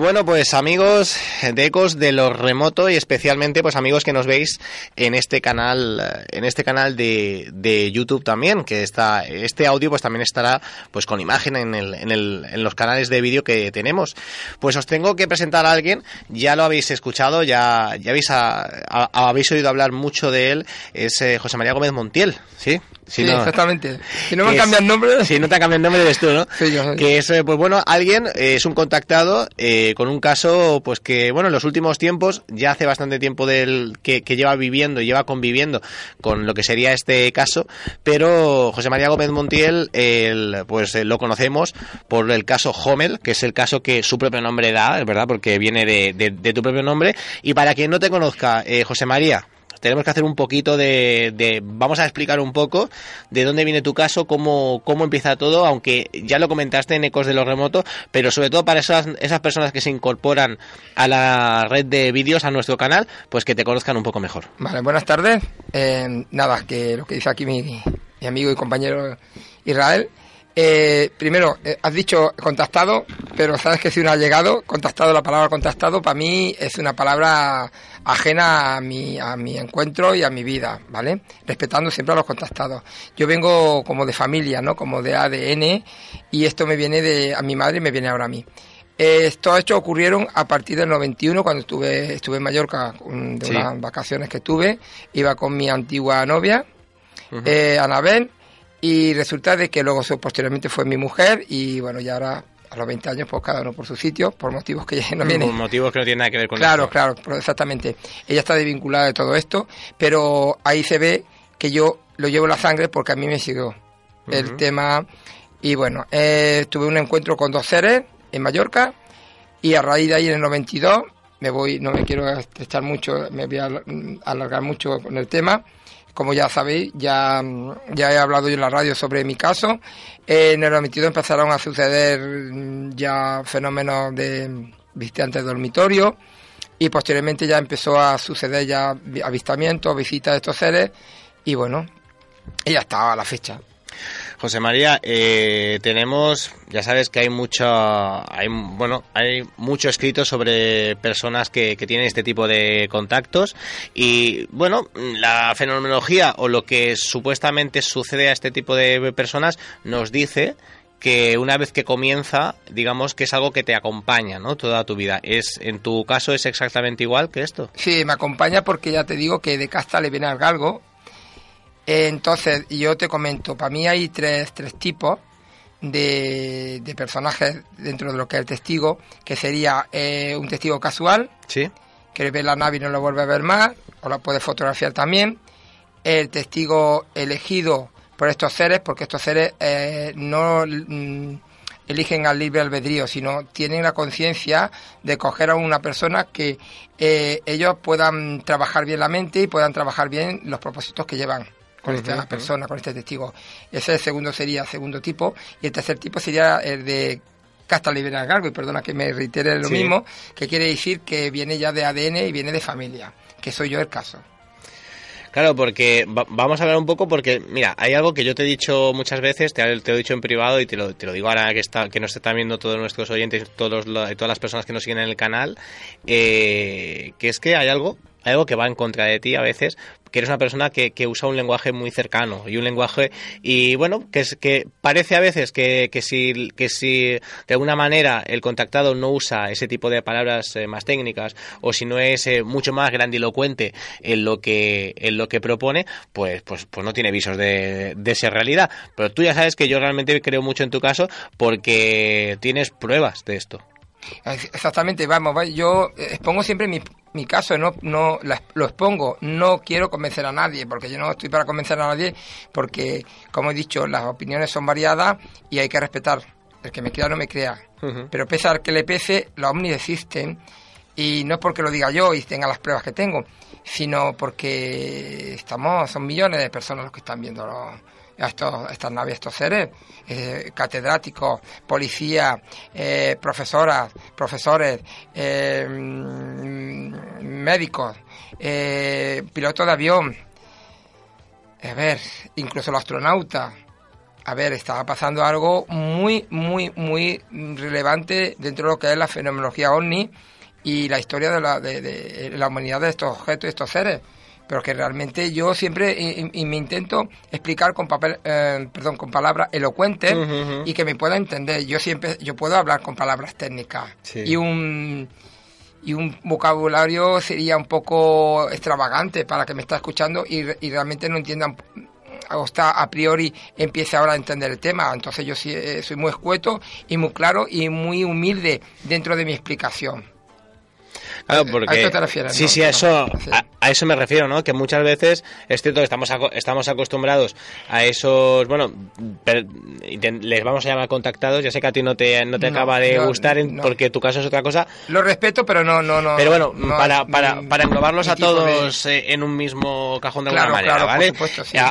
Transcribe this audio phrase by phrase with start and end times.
[0.00, 4.58] Bueno, pues amigos de Ecos de lo remoto y especialmente pues amigos que nos veis
[4.96, 10.00] en este canal en este canal de, de YouTube también, que está este audio pues
[10.00, 13.70] también estará pues con imagen en, el, en, el, en los canales de vídeo que
[13.72, 14.16] tenemos.
[14.58, 19.52] Pues os tengo que presentar a alguien, ya lo habéis escuchado, ya ya habéis habéis
[19.52, 22.80] oído hablar mucho de él, es eh, José María Gómez Montiel, ¿sí?
[23.10, 23.98] Si sí, no, exactamente.
[24.28, 25.24] Si no me cambian nombre.
[25.24, 26.46] Si no te cambian nombre, eres tú, ¿no?
[26.56, 30.80] Sí, yo, Que es, pues bueno, alguien, eh, es un contactado eh, con un caso,
[30.84, 34.54] pues que, bueno, en los últimos tiempos, ya hace bastante tiempo del que, que lleva
[34.54, 35.82] viviendo, lleva conviviendo
[36.20, 37.66] con lo que sería este caso,
[38.04, 41.74] pero José María Gómez Montiel, el, pues lo conocemos
[42.06, 45.26] por el caso Homel, que es el caso que su propio nombre da, es verdad,
[45.26, 47.16] porque viene de, de, de tu propio nombre.
[47.42, 49.48] Y para quien no te conozca, eh, José María,
[49.80, 52.90] tenemos que hacer un poquito de, vamos a explicar un poco
[53.30, 57.26] de dónde viene tu caso, cómo, cómo empieza todo, aunque ya lo comentaste en Ecos
[57.26, 60.58] de lo Remoto, pero sobre todo para esas, esas personas que se incorporan
[60.94, 64.44] a la red de vídeos, a nuestro canal, pues que te conozcan un poco mejor.
[64.58, 65.42] Vale, buenas tardes.
[65.72, 67.82] Eh, nada, que lo que dice aquí mi
[68.22, 69.16] amigo y compañero
[69.64, 70.08] Israel,
[70.56, 73.06] eh, primero, eh, has dicho contactado,
[73.36, 76.94] pero sabes que si uno ha llegado, contactado, la palabra contactado para mí es una
[76.94, 77.70] palabra
[78.04, 81.22] ajena a mi, a mi encuentro y a mi vida, ¿vale?
[81.46, 82.82] Respetando siempre a los contactados.
[83.16, 84.74] Yo vengo como de familia, ¿no?
[84.74, 85.84] Como de ADN
[86.30, 88.44] y esto me viene de a mi madre y me viene ahora a mí.
[88.98, 93.50] Eh, estos hechos ocurrieron a partir del 91, cuando estuve, estuve en Mallorca, de sí.
[93.52, 94.78] unas vacaciones que tuve.
[95.14, 96.66] Iba con mi antigua novia,
[97.30, 97.42] uh -huh.
[97.46, 98.30] eh, Anabel,
[98.80, 102.86] y resulta de que luego posteriormente fue mi mujer y bueno, ya ahora a los
[102.86, 105.48] 20 años pues cada uno por su sitio, por motivos que ya no vienen.
[105.48, 106.92] Por motivos que no tienen nada que ver con Claro, esto.
[106.92, 107.96] claro, exactamente.
[108.28, 109.66] Ella está desvinculada de todo esto,
[109.98, 111.24] pero ahí se ve
[111.58, 114.34] que yo lo llevo en la sangre porque a mí me siguió uh -huh.
[114.34, 115.04] el tema.
[115.62, 118.02] Y bueno, eh, tuve un encuentro con dos seres
[118.32, 118.94] en Mallorca
[119.60, 121.02] y a raíz de ahí en el 92
[121.40, 123.68] me voy, no me quiero estrechar mucho, me voy a
[124.24, 125.64] alargar mucho con el tema
[126.14, 127.42] como ya sabéis, ya,
[127.94, 129.80] ya he hablado yo en la radio sobre mi caso.
[130.26, 132.20] En el 92 empezaron a suceder
[132.94, 136.16] ya fenómenos de visitantes de dormitorio
[136.78, 140.90] y posteriormente ya empezó a suceder ya avistamientos, visitas de estos seres
[141.44, 141.86] y bueno,
[142.64, 143.60] y ya estaba la fecha.
[144.40, 150.96] José María, eh, tenemos, ya sabes que hay mucho, hay, bueno, hay mucho escrito sobre
[150.96, 153.54] personas que, que, tienen este tipo de contactos
[153.92, 160.10] y, bueno, la fenomenología o lo que supuestamente sucede a este tipo de personas nos
[160.10, 160.56] dice
[161.00, 164.56] que una vez que comienza, digamos que es algo que te acompaña, ¿no?
[164.56, 165.20] Toda tu vida.
[165.22, 167.70] Es en tu caso es exactamente igual que esto.
[167.74, 170.80] Sí, me acompaña porque ya te digo que de casta le viene al galgo
[171.86, 175.18] entonces, yo te comento, para mí hay tres, tres tipos
[175.80, 180.78] de, de, personajes dentro de lo que es el testigo, que sería eh, un testigo
[180.78, 181.70] casual, ¿Sí?
[182.12, 183.70] que ve la nave y no lo vuelve a ver más,
[184.02, 185.38] o la puede fotografiar también.
[186.04, 191.34] El testigo elegido por estos seres, porque estos seres eh, no mm,
[191.88, 194.70] eligen al libre albedrío, sino tienen la conciencia
[195.02, 196.58] de coger a una persona que
[196.98, 201.46] eh, ellos puedan trabajar bien la mente y puedan trabajar bien los propósitos que llevan
[201.82, 202.28] con esta uh -huh.
[202.28, 203.32] persona, con este testigo.
[203.70, 205.34] Ese segundo sería segundo tipo.
[205.60, 207.20] Y el tercer tipo sería el de
[207.66, 209.74] casta liberal galgo, y perdona que me reitere lo sí.
[209.74, 210.04] mismo,
[210.34, 213.80] que quiere decir que viene ya de ADN y viene de familia, que soy yo
[213.80, 214.18] el caso.
[215.30, 218.46] Claro, porque vamos a hablar un poco porque, mira, hay algo que yo te he
[218.46, 221.12] dicho muchas veces, te, te lo he dicho en privado y te lo, te lo
[221.12, 224.40] digo ahora que, está, que nos están viendo todos nuestros oyentes, todos los, todas las
[224.40, 225.56] personas que nos siguen en el canal,
[226.08, 229.40] eh, que es que hay algo, hay algo que va en contra de ti a
[229.40, 229.78] veces,
[230.10, 233.10] que eres una persona que, que, usa un lenguaje muy cercano y un lenguaje
[233.42, 237.76] y bueno que es que parece a veces que, que si que si de alguna
[237.76, 241.98] manera el contactado no usa ese tipo de palabras eh, más técnicas o si no
[241.98, 246.84] es eh, mucho más grandilocuente en lo que en lo que propone pues pues pues
[246.84, 248.70] no tiene visos de, de ser realidad.
[248.94, 253.24] Pero tú ya sabes que yo realmente creo mucho en tu caso porque tienes pruebas
[253.24, 253.60] de esto
[254.24, 256.80] Exactamente, vamos, yo expongo siempre mi,
[257.12, 261.10] mi caso, no, no la, lo expongo, no quiero convencer a nadie, porque yo no
[261.10, 262.14] estoy para convencer a nadie,
[262.52, 265.18] porque, como he dicho, las opiniones son variadas
[265.50, 266.22] y hay que respetar.
[266.62, 267.58] El que me crea no me crea.
[267.80, 268.08] Uh -huh.
[268.10, 270.38] Pero pese al que le pese, los ovnis existen
[270.94, 273.24] y no es porque lo diga yo y tenga las pruebas que tengo,
[273.64, 277.80] sino porque estamos, son millones de personas los que están viendo los,
[278.20, 279.70] a estos, estas naves, estos seres,
[280.06, 282.40] eh, catedráticos, policías,
[282.74, 284.80] eh, profesoras, profesores,
[285.14, 285.66] eh,
[287.20, 287.96] médicos,
[289.32, 290.16] pilotos de avión,
[291.62, 292.00] a ver,
[292.36, 293.52] incluso los astronautas,
[294.24, 299.08] a ver, estaba pasando algo muy, muy, muy relevante dentro de lo que es la
[299.08, 300.10] fenomenología ovni
[300.62, 304.00] y la historia de la, de, la humanidad de estos objetos y estos seres
[304.50, 309.48] pero que realmente yo siempre y, me intento explicar con papel eh, perdón con palabras
[309.52, 310.12] elocuentes
[310.64, 315.08] y que me pueda entender yo siempre yo puedo hablar con palabras técnicas y un
[315.84, 321.08] y un vocabulario sería un poco extravagante para que me está escuchando y, y realmente
[321.08, 321.56] no entiendan
[322.32, 324.90] o está a priori empiece ahora a entender el tema.
[324.92, 329.32] Entonces yo eh, soy muy escueto y muy claro y muy humilde dentro de mi
[329.32, 330.04] explicación.
[331.26, 331.84] Claro, porque...
[331.84, 332.34] ¿A te refieres?
[332.34, 333.06] Sí, sí, a eso,
[333.60, 334.42] A, eso me refiero, ¿no?
[334.44, 337.36] Que muchas veces, es cierto que estamos, estamos acostumbrados
[337.68, 338.72] a esos, bueno,
[339.26, 342.80] les vamos a llamar contactados, ya sé que a ti no te, no te acaba
[342.80, 344.66] de gustar porque tu caso es otra cosa.
[344.88, 346.16] Lo respeto, pero no, no, no.
[346.16, 350.50] Pero bueno, para, para, para englobarlos a todos eh, en un mismo cajón de alguna
[350.50, 351.12] manera, ¿vale?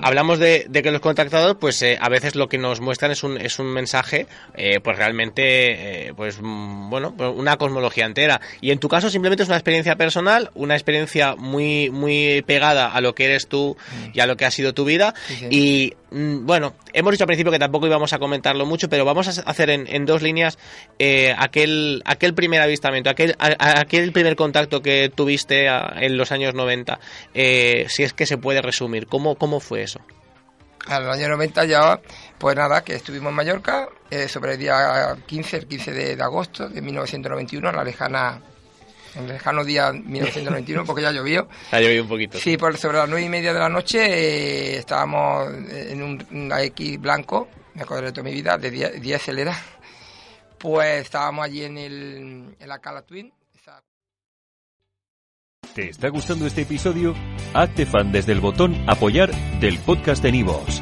[0.02, 3.38] Hablamos de, que los contactados, pues eh, a veces lo que nos muestran es un,
[3.38, 8.40] es un mensaje, eh, pues realmente, pues mm, bueno, pues una cosmología entera.
[8.62, 13.02] Y en tu caso simplemente es una experiencia personal, una experiencia muy, muy pegada a
[13.02, 13.78] lo que eres tú
[14.14, 15.14] y a lo que ha sido tu vida.
[15.50, 19.28] Y mm, bueno, hemos dicho al principio que tampoco íbamos a comentarlo mucho, pero vamos
[19.28, 20.58] a hacer en, dos líneas
[20.98, 27.00] eh, aquel, aquel primer avistamiento, aquel, aquel primer contacto que tuviste en los años 90,
[27.34, 29.08] eh, si es que se puede resumir.
[29.08, 30.00] ¿Cómo, cómo fue eso?
[30.88, 32.00] En los años 90 ya,
[32.38, 36.24] pues nada, que estuvimos en Mallorca eh, sobre el día 15, el 15 de, de,
[36.24, 38.42] agosto de 1991, en la lejana
[39.16, 41.48] en el lejano día 1991, porque ya llovió.
[41.72, 42.38] Ha llovido un poquito.
[42.38, 47.00] Sí, por sobre las nueve y media de la noche eh, estábamos en un X
[47.00, 49.56] blanco, me acuerdo de toda mi vida, de 10 era.
[50.58, 53.32] Pues estábamos allí en, el, en la Cala Twin.
[55.74, 57.16] ¿Te está gustando este episodio?
[57.54, 60.82] Hazte fan desde el botón apoyar del podcast de Nivos.